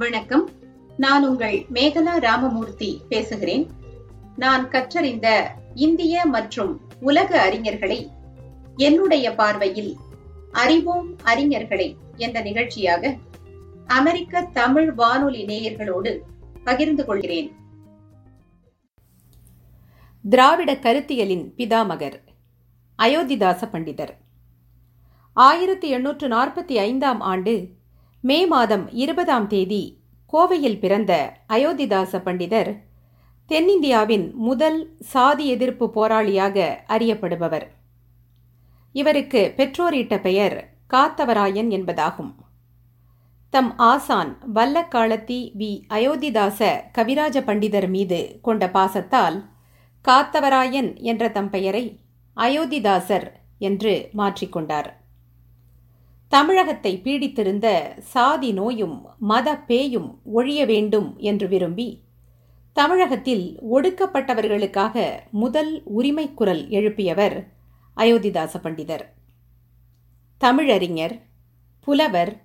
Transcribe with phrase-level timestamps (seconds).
[0.00, 0.50] வணக்கம்.
[0.96, 3.70] நான் உங்கள் மேகலா ராமமூர்த்தி பேசுகிறேன்.
[4.36, 8.10] நான் கற்றறிந்த இந்திய மற்றும் உலக அறிஞர்களை
[8.76, 9.96] என்னுடைய பார்வையில்
[10.52, 13.16] அறிவோம் அறிஞர்களை என்ற நிகழ்ச்சியாக
[13.86, 16.18] அமெரிக்க தமிழ் வானொலி நேயர்களோடு
[16.64, 17.52] பகிர்ந்து கொள்கிறேன்.
[20.28, 22.20] திராவிட கருத்தியலின் பிதாமகர்
[23.02, 24.16] அயோத்திதாச பண்டிதர்.
[25.32, 27.78] ஆயிரத்தி எண்ணூற்று நாற்பத்தி ஐந்தாம் ஆண்டு
[28.22, 29.98] மே மாதம் இருபதாம் தேதி
[30.32, 32.76] கோவையில் பிறந்த அயோத்திதாச பண்டிதர்
[33.48, 37.66] தென்னிந்தியாவின் முதல் சாதி எதிர்ப்பு போராளியாக அறியப்படுபவர்.
[38.92, 42.34] இவருக்கு பெற்றோரிட்ட பெயர் காத்தவராயன் என்பதாகும்.
[43.50, 45.82] தம் ஆசான் வல்லக்காலத்தி வி.
[45.88, 49.44] அயோத்திதாச கவிராஜ பண்டிதர் மீது கொண்ட பாசத்தால்
[50.08, 52.00] காத்தவராயன் என்ற தம் பெயரை
[52.36, 53.28] அயோத்திதாசர்
[53.58, 54.99] என்று மாற்றிக்கொண்டார்
[56.30, 62.02] தமிழகத்தை பீடித்திருந்த சாதி நோயும் மத பேயும் ஒழிய வேண்டும் என்று விரும்பி
[62.72, 67.46] தமிழகத்தில் ஒடுக்கப்பட்டவர்களுக்காக முதல் உரிமை குரல் எழுப்பியவர்
[67.96, 69.04] அயோத்திதாச பண்டிதர்.
[70.40, 71.20] தமிழறிஞர்
[71.80, 72.42] புலவர்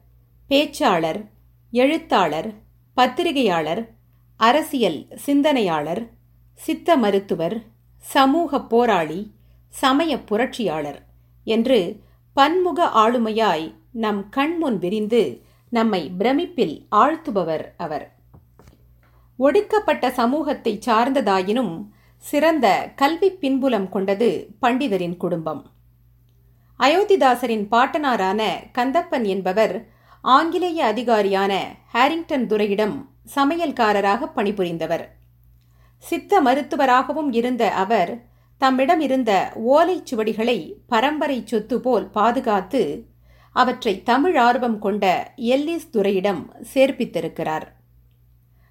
[0.50, 1.25] பேச்சாளர்
[1.72, 2.53] எழுத்தாளர்
[2.94, 3.89] பத்திரிகையாளர்
[4.38, 6.09] அரசியல் சிந்தனையாளர்
[6.53, 7.63] சித்த மருத்துவர்
[7.97, 9.31] சமூக போராளி
[9.67, 11.06] சமய புரட்சியாளர்
[11.44, 12.03] என்று
[12.38, 18.16] பன்முக ஆளுமையாய் நம் கண்முன் விரிந்து நம்மை பிரமிப்பில் ஆழ்த்துபவர் அவர்.
[19.38, 25.66] ஒடுக்கப்பட்ட சமூகத்தை சார்ந்ததாயினும் சிறந்த கல்வி பின்புலம் கொண்டது பண்டிதரின் குடும்பம்.
[26.80, 28.41] அயோத்திதாசரின் பாட்டனாரான
[28.73, 29.89] கந்தப்பன் என்பவர்
[30.22, 31.53] ஆங்கிலேய அதிகாரியான
[31.94, 35.06] ஹாரிங்டன் துரையிடம் சமையல்காரராக பணிபுரிந்தவர்.
[35.97, 38.25] சித்த மருத்துவராகவும் இருந்த அவர்
[38.58, 43.06] தம்மிடம் இருந்த ஓலைச் சுவடிகளை பரம்பரை சொத்து போல் பாதுகாத்து
[43.52, 47.67] அவற்றை தமிழ் ஆர்வம் கொண்ட எல்லிஸ் துறையிடம் சேர்ப்பித்திருக்கிறார்.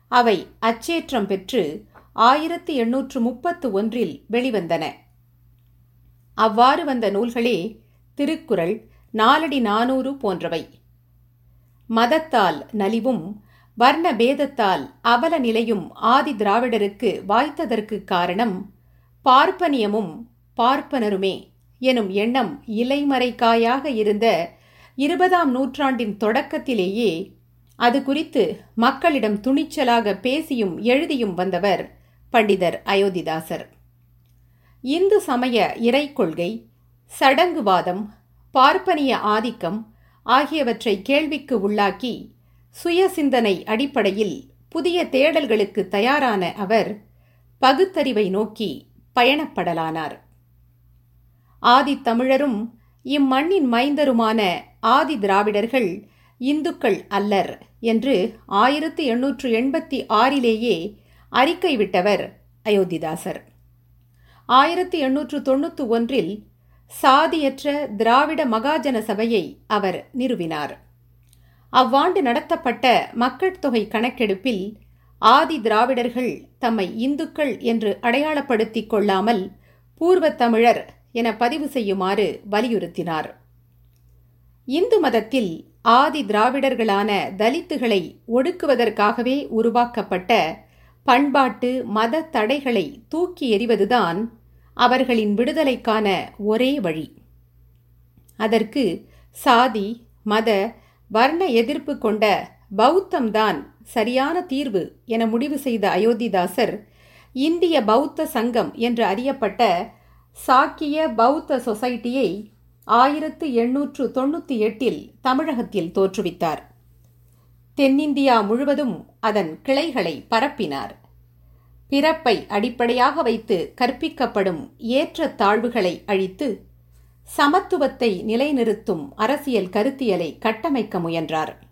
[0.08, 4.92] அவை அச்சேற்றம் பெற்று ஆயிரத்தி எண்ணூற்று முப்பத்து ஒன்றில் வெளிவந்தன.
[6.34, 7.80] அவ்வாறு வந்த நூல்களே
[8.14, 10.68] திருக்குறள் நாலடி நானூறு போன்றவை.
[11.88, 13.42] மதத்தால் நலிவும்
[13.74, 18.73] வர்ண பேதத்தால் அவல நிலையும் ஆதி திராவிடருக்கு வாய்த்ததற்கு காரணம்
[19.24, 20.26] பார்ப்பனியமும்
[20.56, 24.56] பார்ப்பனருமே எனும் எண்ணம் இலைமறைக்காயாக இருந்த
[24.94, 27.32] இருபதாம் நூற்றாண்டின் தொடக்கத்திலேயே
[27.76, 31.98] அது குறித்து மக்களிடம் துணிச்சலாக பேசியும் எழுதியும் வந்தவர்
[32.32, 33.64] பண்டிதர் அயோத்திதாசர்.
[34.80, 36.68] இந்து சமய இறை கொள்கை
[37.20, 38.14] சடங்குவாதம்
[38.50, 42.30] பார்ப்பனிய ஆதிக்கம் ஆகியவற்றை கேள்விக்கு உள்ளாக்கி
[42.70, 47.04] சுய சிந்தனை அடிப்படையில் புதிய தேடல்களுக்கு தயாரான அவர்
[47.58, 50.18] பகுத்தறிவை நோக்கி பயணப்படலானார்.
[51.62, 52.70] ஆதித்தமிழரும்
[53.04, 56.08] இம்மண்ணின் மைந்தருமான ஆதி திராவிடர்கள்
[56.38, 60.96] இந்துக்கள் அல்லர் என்று ஆயிரத்து எண்ணூற்று எண்பத்தி ஆறிலேயே
[61.28, 63.40] அறிக்கை விட்டவர் அயோத்திதாசர்.
[64.46, 66.46] ஆயிரத்தி எண்ணூற்று தொண்ணூற்று ஒன்றில்
[67.02, 70.82] சாதியற்ற திராவிட மகாஜன சபையை அவர் நிறுவினார்.
[71.72, 74.78] அவ்வாண்டு நடத்தப்பட்ட மக்கள் தொகை கணக்கெடுப்பில்
[75.18, 79.52] ஆதி திராவிடர்கள் தம்மை இந்துக்கள் என்று அடையாளப்படுத்திக் கொள்ளாமல்
[79.94, 83.30] பூர்வ தமிழர் என பதிவு செய்யுமாறு வலியுறுத்தினார்.
[84.64, 90.62] இந்து மதத்தில் ஆதி திராவிடர்களான தலித்துகளை ஒடுக்குவதற்காகவே உருவாக்கப்பட்ட
[91.04, 94.28] பண்பாட்டு மத தடைகளை தூக்கி எறிவதுதான்
[94.74, 97.22] அவர்களின் விடுதலைக்கான ஒரே வழி.
[98.36, 100.74] அதற்கு சாதி மத
[101.08, 106.80] வர்ண எதிர்ப்பு கொண்ட பௌத்தம்தான் சரியான தீர்வு என முடிவு செய்த அயோத்திதாசர்
[107.32, 109.92] இந்திய பௌத்த சங்கம் என்று அறியப்பட்ட
[110.46, 112.52] சாக்கிய பௌத்த சொசைட்டியை
[112.84, 116.58] ஆயிரத்து எண்ணூற்று தொண்ணூற்றி எட்டில் தமிழகத்தில் தோற்றுவித்தார்.
[117.76, 121.02] தென்னிந்தியா முழுவதும் அதன் கிளைகளை பரப்பினார்.
[121.88, 126.66] பிறப்பை அடிப்படையாக வைத்து கற்பிக்கப்படும் ஏற்ற தாழ்வுகளை அழித்து
[127.36, 131.63] சமத்துவத்தை நிலைநிறுத்தும் அரசியல் கருத்தியலை கட்டமைக்க முயன்றார்.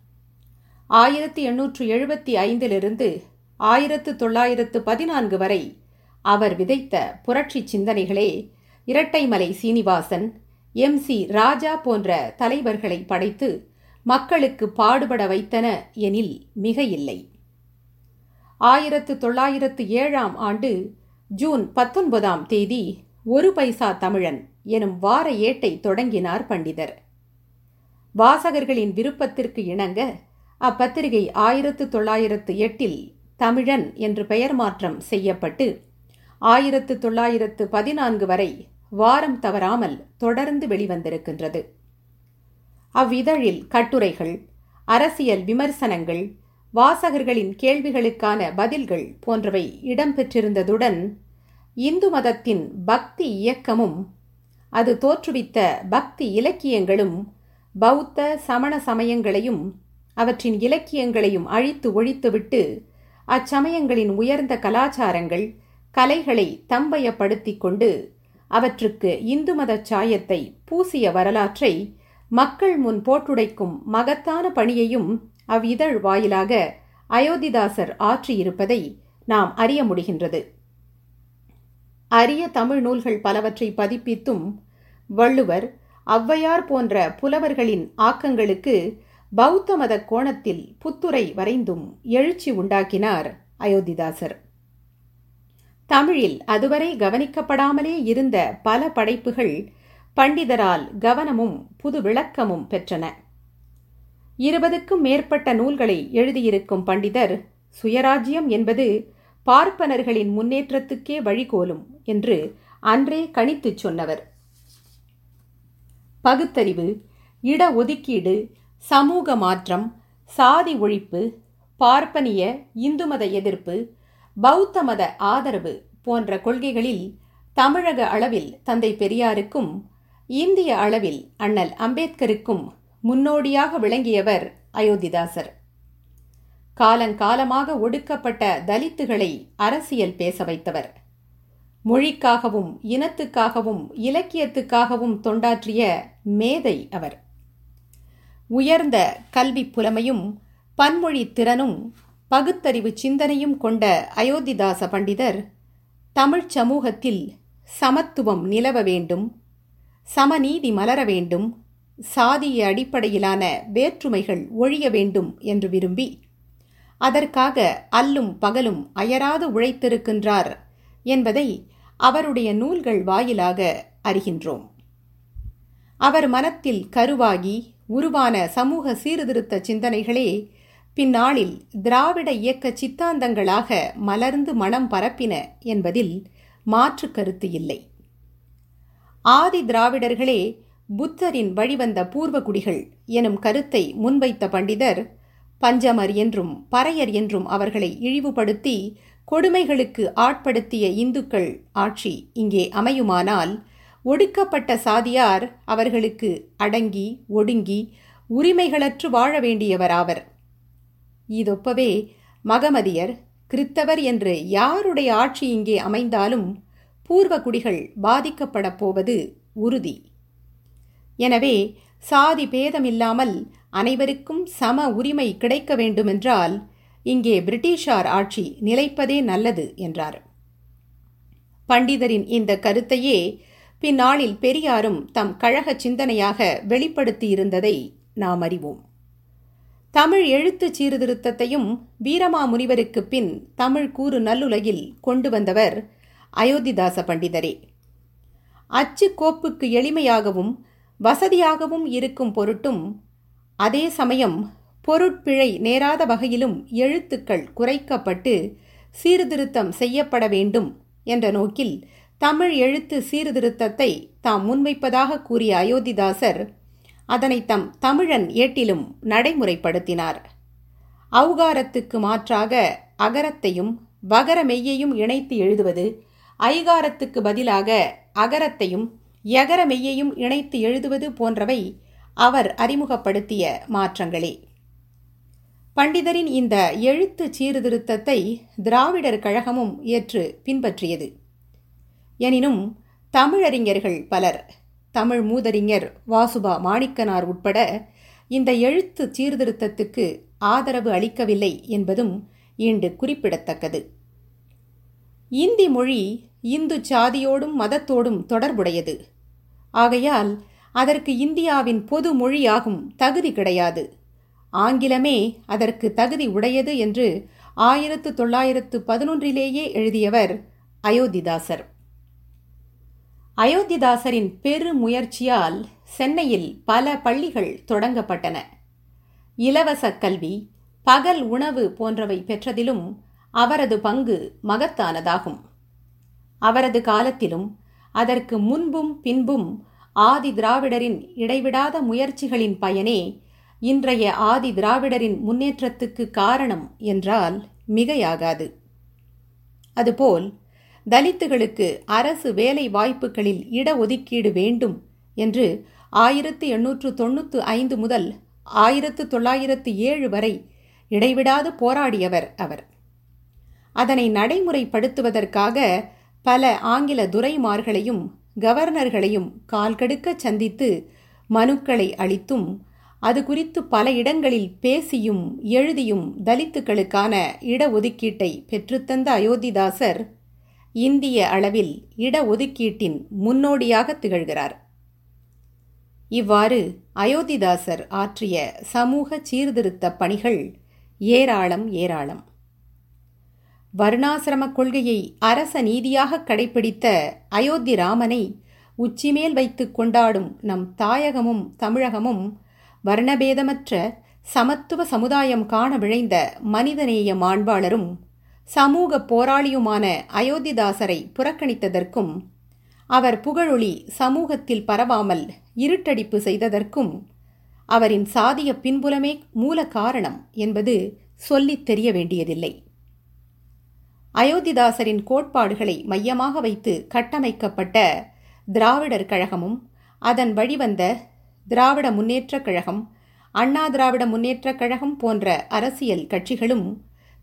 [0.92, 3.22] ஆயிரத்தி எண்ணூற்று எழுபத்தி ஐந்திலிருந்து
[3.56, 5.78] ஆயிரத்து தொள்ளாயிரத்து பதினான்கு வரை
[6.22, 8.50] அவர் விதைத்த புரட்சி சிந்தனைகளே
[8.86, 10.26] இரட்டைமலை சீனிவாசன்
[10.74, 13.70] எம் சி ராஜா போன்ற தலைவர்களை படைத்து
[14.02, 17.30] மக்களுக்கு பாடுபட வைத்தன எனில் மிக இல்லை
[18.56, 20.94] ஆயிரத்து தொள்ளாயிரத்து ஏழாம் ஆண்டு
[21.30, 26.94] ஜூன் பத்தொன்பதாம் தேதி ஒரு பைசா தமிழன் எனும் வார ஏட்டை தொடங்கினார் பண்டிதர்.
[28.14, 30.00] வாசகர்களின் விருப்பத்திற்கு இணங்க
[30.62, 35.82] அப்பத்திரிகை ஆயிரத்து தொள்ளாயிரத்து எட்டில் தமிழன் என்று பெயர் மாற்றம் செய்யப்பட்டு
[36.38, 41.60] ஆயிரத்து தொள்ளாயிரத்து பதினான்கு வரை வாரம் தவறாமல் தொடர்ந்து வெளிவந்திருக்கின்றது.
[42.94, 44.46] அவ்விதழில் கட்டுரைகள்
[44.84, 46.36] அரசியல் விமர்சனங்கள்
[46.74, 51.16] வாசகர்களின் கேள்விகளுக்கான பதில்கள் போன்றவை இடம்பெற்றிருந்ததுடன்
[51.74, 54.14] இந்து மதத்தின் பக்தி இயக்கமும்
[54.70, 55.58] அது தோற்றுவித்த
[55.90, 57.16] பக்தி இலக்கியங்களும்
[57.74, 59.62] பௌத்த சமண சமயங்களையும்
[60.14, 62.62] அவற்றின் இலக்கியங்களையும் அழித்து ஒழித்துவிட்டு
[63.28, 65.46] அச்சமயங்களின் உயர்ந்த கலாச்சாரங்கள்
[65.90, 67.90] கலைகளை தம்பயப்படுத்திக் கொண்டு
[68.50, 71.96] அவற்றுக்கு இந்து மத சாயத்தை பூசிய வரலாற்றை
[72.28, 75.10] மக்கள் முன் போட்டுடைக்கும் மகத்தான பணியையும்
[75.46, 76.80] அவ்விதழ் வாயிலாக
[77.10, 78.98] அயோத்திதாசர் ஆற்றியிருப்பதை
[79.28, 80.40] நாம் அறிய முடிகின்றது.
[82.08, 84.44] அரிய தமிழ் நூல்கள் பலவற்றை பதிப்பித்தும்
[85.06, 85.66] வள்ளுவர்
[86.06, 88.76] ஔவையார் போன்ற புலவர்களின் ஆக்கங்களுக்கு
[89.34, 94.34] பௌத்த மத கோணத்தில் புத்துரை வரைந்தும் எழுச்சி உண்டாக்கினார் அயோத்திதாசர்.
[95.86, 99.70] தமிழில் அதுவரை கவனிக்கப்படாமலே இருந்த பல படைப்புகள்
[100.16, 103.10] பண்டிதரால் கவனமும் புது விளக்கமும் பெற்றன.
[104.38, 107.44] இருபதுக்கும் மேற்பட்ட நூல்களை எழுதியிருக்கும் பண்டிதர்
[107.82, 109.14] சுயராஜ்யம் என்பது
[109.46, 114.34] பார்ப்பனர்களின் முன்னேற்றத்துக்கே வழிகோலும் என்று அன்றே கணித்துச் சொன்னவர்.
[116.22, 117.04] பகுத்தறிவு
[117.40, 121.34] இட ஒதுக்கீடு சமூக மாற்றம் சாதி ஒழிப்பு
[121.76, 123.94] பார்ப்பனிய இந்து மத எதிர்ப்பு
[124.40, 127.18] பௌத்த மத ஆதரவு போன்ற கொள்கைகளில்
[127.52, 129.84] தமிழக அளவில் தந்தை பெரியாருக்கும்
[130.26, 132.68] இந்திய அளவில் அண்ணல் அம்பேத்கருக்கும்
[133.00, 135.50] முன்னோடியாக விளங்கியவர் அயோத்திதாசர்.
[136.76, 140.90] காலங்காலமாக ஒடுக்கப்பட்ட தலித்துகளை அரசியல் பேச வைத்தவர்.
[141.84, 145.82] மொழிக்காகவும் இனத்துக்காகவும் இலக்கியத்துக்காகவும் தொண்டாற்றிய
[146.22, 147.21] மேதை அவர்.
[148.52, 148.98] உயர்ந்த
[149.30, 150.24] கல்வி புலமையும்
[150.78, 151.76] பன்மொழி திறனும்
[152.30, 153.84] பகுத்தறிவு சிந்தனையும் கொண்ட
[154.16, 155.38] அயோத்திதாச பண்டிதர்
[156.16, 157.22] தமிழ்ச் சமூகத்தில்
[157.68, 159.26] சமத்துவம் நிலவ வேண்டும்
[160.08, 161.46] சமநீதி மலர வேண்டும்
[161.98, 166.08] சாதிய அடிப்படையிலான வேற்றுமைகள் ஒழிய வேண்டும் என்று விரும்பி
[167.00, 167.58] அதற்காக
[167.90, 170.52] அல்லும் பகலும் அயராது உழைத்திருக்கின்றார்
[171.06, 171.48] என்பதை
[172.00, 173.60] அவருடைய நூல்கள் வாயிலாக
[174.08, 174.64] அறிகின்றோம்.
[176.02, 180.50] அவர் மனத்தில் கருவாகி உருவான சமூக சீர்திருத்த சிந்தனைகளே
[180.94, 186.26] பின்னாளில் திராவிட இயக்க சித்தாந்தங்களாக மலர்ந்து மனம் பரப்பின என்பதில்
[186.64, 187.88] மாற்று கருத்து இல்லை.
[189.22, 190.60] ஆதி திராவிடர்களே
[190.96, 195.16] புத்தரின் வழிவந்த பூர்வகுடிகள் எனும் கருத்தை முன்வைத்த பண்டிதர்
[195.60, 198.96] பஞ்சமர் என்றும் பறையர் என்றும் அவர்களை இழிவுபடுத்தி
[199.32, 203.62] கொடுமைகளுக்கு ஆட்படுத்திய இந்துக்கள் ஆட்சி இங்கே அமையுமானால்
[204.04, 207.06] ஒடுக்கப்பட்ட சாதியார் அவர்களுக்கு அடங்கி
[207.38, 207.80] ஒடுங்கி
[208.30, 210.22] உரிமைகளற்று வாழ வேண்டியவராவர்
[211.28, 211.90] இதொப்பவே
[212.44, 213.12] மகமதியர்
[213.50, 216.48] கிறித்தவர் என்று யாருடைய ஆட்சி இங்கே அமைந்தாலும்
[217.10, 219.16] பூர்வகுடிகள் பாதிக்கப்படப் போவது
[219.66, 219.94] உறுதி.
[221.18, 221.56] எனவே
[222.04, 223.34] சாதி பேதமில்லாமல்
[223.70, 226.54] அனைவருக்கும் சம உரிமை கிடைக்க வேண்டுமென்றால்
[227.06, 230.18] இங்கே பிரிட்டிஷார் ஆட்சி நிலைப்பதே நல்லது என்றார்.
[231.68, 233.18] பண்டிதரின் இந்த கருத்தையே
[233.82, 236.38] பின்னாளில் பெரியாரும் தம் கழக சிந்தனையாக
[236.68, 238.80] வெளிப்படுத்தியிருந்ததை நாம் அறிவோம்.
[239.90, 245.76] தமிழ் எழுத்து சீர்திருத்தத்தையும் வீரமாமுனிவருக்கு பின் தமிழ் கூறு நல்லுலகில் கொண்டு வந்தவர்
[246.36, 247.60] அயோத்திதாச பண்டிதரே.
[248.66, 250.52] அச்சு கோப்புக்கு எளிமையாகவும்
[251.00, 253.02] வசதியாகவும் இருக்கும் பொருட்டும்
[253.56, 254.50] அதே சமயம்
[254.88, 258.56] பொருட்பிழை நேராத வகையிலும் எழுத்துக்கள் குறைக்கப்பட்டு
[258.90, 260.70] சீர்திருத்தம் செய்யப்பட வேண்டும்
[261.04, 261.74] என்ற நோக்கில்
[262.24, 266.48] தமிழ் எழுத்து சீர்திருத்தத்தை தாம் முன்வைப்பதாக கூறிய அயோத்திதாசர்
[267.06, 270.18] அதனை தம் தமிழன் ஏட்டிலும் நடைமுறைப்படுத்தினார்.
[271.12, 272.52] அவுகாரத்துக்கு மாற்றாக
[272.98, 276.02] அகரத்தையும் வகர மெய்யையும் இணைத்து எழுதுவது
[276.40, 278.86] ஐகாரத்துக்கு பதிலாக அகரத்தையும்
[279.22, 281.80] யகர மெய்யையும் இணைத்து எழுதுவது போன்றவை
[282.14, 284.34] அவர் அறிமுகப்படுத்திய மாற்றங்களே.
[285.76, 291.08] பண்டிதரின் இந்த எழுத்து சீர்திருத்தத்தை திராவிடர் கழகமும் ஏற்று பின்பற்றியது.
[292.18, 292.78] எனினும்
[293.12, 294.54] தமிழறிஞர்கள் பலர்
[294.90, 297.88] தமிழ் மூதறிஞர் வாசுபா மாணிக்கனார் உட்பட
[298.28, 303.90] இந்த எழுத்து சீர்திருத்தத்துக்கு ஆதரவு அளிக்கவில்லை என்பதும் இன்று குறிப்பிடத்தக்கது.
[305.28, 309.06] இந்தி மொழி இந்து சாதியோடும் மதத்தோடும் தொடர்புடையது.
[309.70, 310.42] ஆகையால்
[310.72, 313.96] அதற்கு இந்தியாவின் பொது மொழியாகும் தகுதி கிடையாது.
[314.52, 320.44] ஆங்கிலமே அதற்கு தகுதி உடையது என்று ஆயிரத்து தொள்ளாயிரத்து பதினொன்றிலேயே எழுதியவர்
[320.82, 321.71] அயோத்திதாசர்.
[323.36, 328.38] அயோத்திதாசரின் பெரு முயற்சியால் சென்னையில் பல பள்ளிகள் தொடங்கப்பட்டன.
[329.36, 330.50] இலவச கல்வி
[330.82, 332.96] பகல் உணவு போன்றவை பெற்றதிலும்
[333.30, 335.40] அவரது பங்கு மகத்தானதாகும்.
[336.38, 337.58] அவரது காலத்திலும்
[337.92, 343.22] அதற்கு முன்பும் பின்பும் ஆதி திராவிடரின் இடைவிடாத முயற்சிகளின் பயனே
[343.60, 348.52] இன்றைய ஆதி திராவிடரின் முன்னேற்றத்துக்கு காரணம் என்றால் மிகையாகாது.
[349.74, 350.32] அதுபோல்
[350.90, 354.82] தலித்துகளுக்கு அரசு வேலை வாய்ப்புகளில் இடஒதுக்கீடு வேண்டும்
[355.14, 360.46] என்று ஆயிரத்து எண்ணூற்று தொண்ணூற்று ஐந்து முதல் ஆயிரத்து தொள்ளாயிரத்து ஏழு வரை
[360.88, 362.66] இடைவிடாது போராடியவர் அவர்.
[363.72, 365.84] அதனை நடைமுறைப்படுத்துவதற்காக
[366.22, 368.10] பல ஆங்கில துரைமார்களையும்
[368.40, 370.90] கவர்னர்களையும் கால்கடுக்க சந்தித்து
[371.30, 372.60] மனுக்களை அளித்தும்
[373.00, 380.08] அது குறித்து பல இடங்களில் பேசியும் எழுதியும் தலித்துக்களுக்கான இடஒதுக்கீட்டை பெற்றுத்தந்த அயோத்திதாசர்
[380.74, 384.54] இந்திய அளவில் இடஒதுக்கீட்டின் முன்னோடியாக திகழ்கிறார்.
[386.10, 390.56] இவ்வாறு அயோத்திதாசர் ஆற்றிய சமூக சீர்திருத்த பணிகள்
[390.98, 392.22] ஏராளம் ஏராளம்.
[393.74, 396.86] வர்ணாசிரம கொள்கையை அரச நீதியாக கடைபிடித்த
[397.28, 398.22] அயோத்தி ராமனை
[398.78, 402.38] உச்சிமேல் வைத்து கொண்டாடும் நம் தாயகமும் தமிழகமும்
[402.84, 407.88] வர்ணபேதமற்ற சமத்துவ சமுதாயம் காண விழைந்த மனிதநேய மாண்பாளரும்
[408.44, 412.18] சமூக போராளியுமான அயோத்திதாசரை புறக்கணித்ததற்கும்
[412.86, 417.02] அவர் புகழொளி சமூகத்தில் பரவாமல் இருட்டடிப்பு செய்ததற்கும்
[417.66, 422.62] அவரின் சாதிய பின்புலமே மூல காரணம் என்பது சொல்லித் தெரிய வேண்டியதில்லை.
[424.14, 428.06] அயோத்திதாசரின் கோட்பாடுகளை மையமாக வைத்து கட்டமைக்கப்பட்ட
[428.46, 429.68] திராவிடர் கழகமும்
[429.98, 430.96] அதன் வழிவந்த
[431.48, 432.96] திராவிட முன்னேற்றக் கழகம்
[433.32, 436.76] அண்ணா திராவிட முன்னேற்றக் கழகம் போன்ற அரசியல் கட்சிகளும்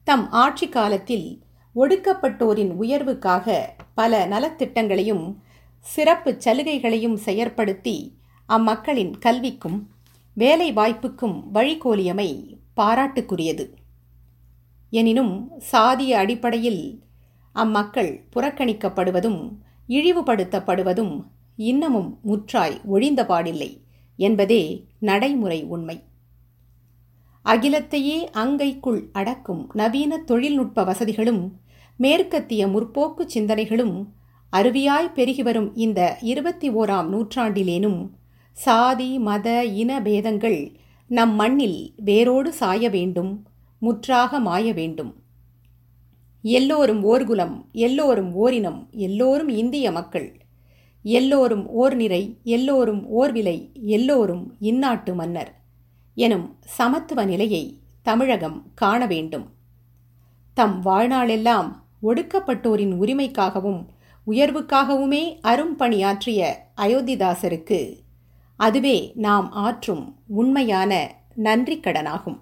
[0.09, 1.41] தம் ஆட்சி காலத்தில்
[1.75, 3.55] ஒடுக்கப்பட்டோரின் உயர்வுக்காக
[3.93, 5.35] பல நலத்திட்டங்களையும்
[5.79, 8.13] சிறப்பு சலுகைகளையும் செயற்படுத்தி
[8.49, 9.85] அம்மக்களின் கல்விக்கும்
[10.33, 13.73] வேலை வாய்ப்புக்கும் வழிகோலியமை பாராட்டுக்குரியது.
[14.89, 17.03] எனினும் சாதிய அடிப்படையில்
[17.53, 19.51] அம்மக்கள் புறக்கணிக்கப்படுவதும்
[19.89, 21.23] இழிவுபடுத்தப்படுவதும்
[21.55, 23.81] இன்னமும் முற்றாய் ஒழிந்தபாடில்லை
[24.17, 26.03] என்பதே நடைமுறை உண்மை.
[27.49, 31.59] அகிலத்தையே அங்கைக்குள் அடக்கும் நவீன தொழில்நுட்ப வசதிகளும்
[31.97, 34.07] மேற்கத்திய முற்போக்கு சிந்தனைகளும்
[34.53, 38.09] அருவியாய் பெருகி வரும் இந்த இருபத்தி ஓராம் நூற்றாண்டிலேனும்
[38.51, 40.71] சாதி மத இன பேதங்கள்
[41.07, 43.43] நம் மண்ணில் வேரோடு சாய வேண்டும்
[43.79, 45.11] முற்றாக மாய வேண்டும்.
[46.41, 50.39] எல்லோரும் ஓர்குலம் எல்லோரும் ஓரினம் எல்லோரும் இந்திய மக்கள்.
[51.03, 55.58] எல்லோரும் ஓர் நிறை எல்லோரும் ஓர் விலை எல்லோரும் இந்நாட்டு மன்னர்.
[56.23, 56.45] எனும்
[56.77, 57.63] சமத்துவ நிலையை
[58.07, 59.45] தமிழகம் காண வேண்டும்.
[60.53, 61.69] தம் வாழ்நாளெல்லாம்
[62.03, 63.81] ஒடுக்கப்பட்டோரின் உரிமைக்காகவும்
[64.27, 67.79] உயர்வுக்காகவுமே அரும்பணியாற்றிய அயோத்திதாசருக்கு
[68.59, 70.91] அதுவே நாம் ஆற்றும் உண்மையான
[71.43, 72.39] நன்றிக்கடனாகும்.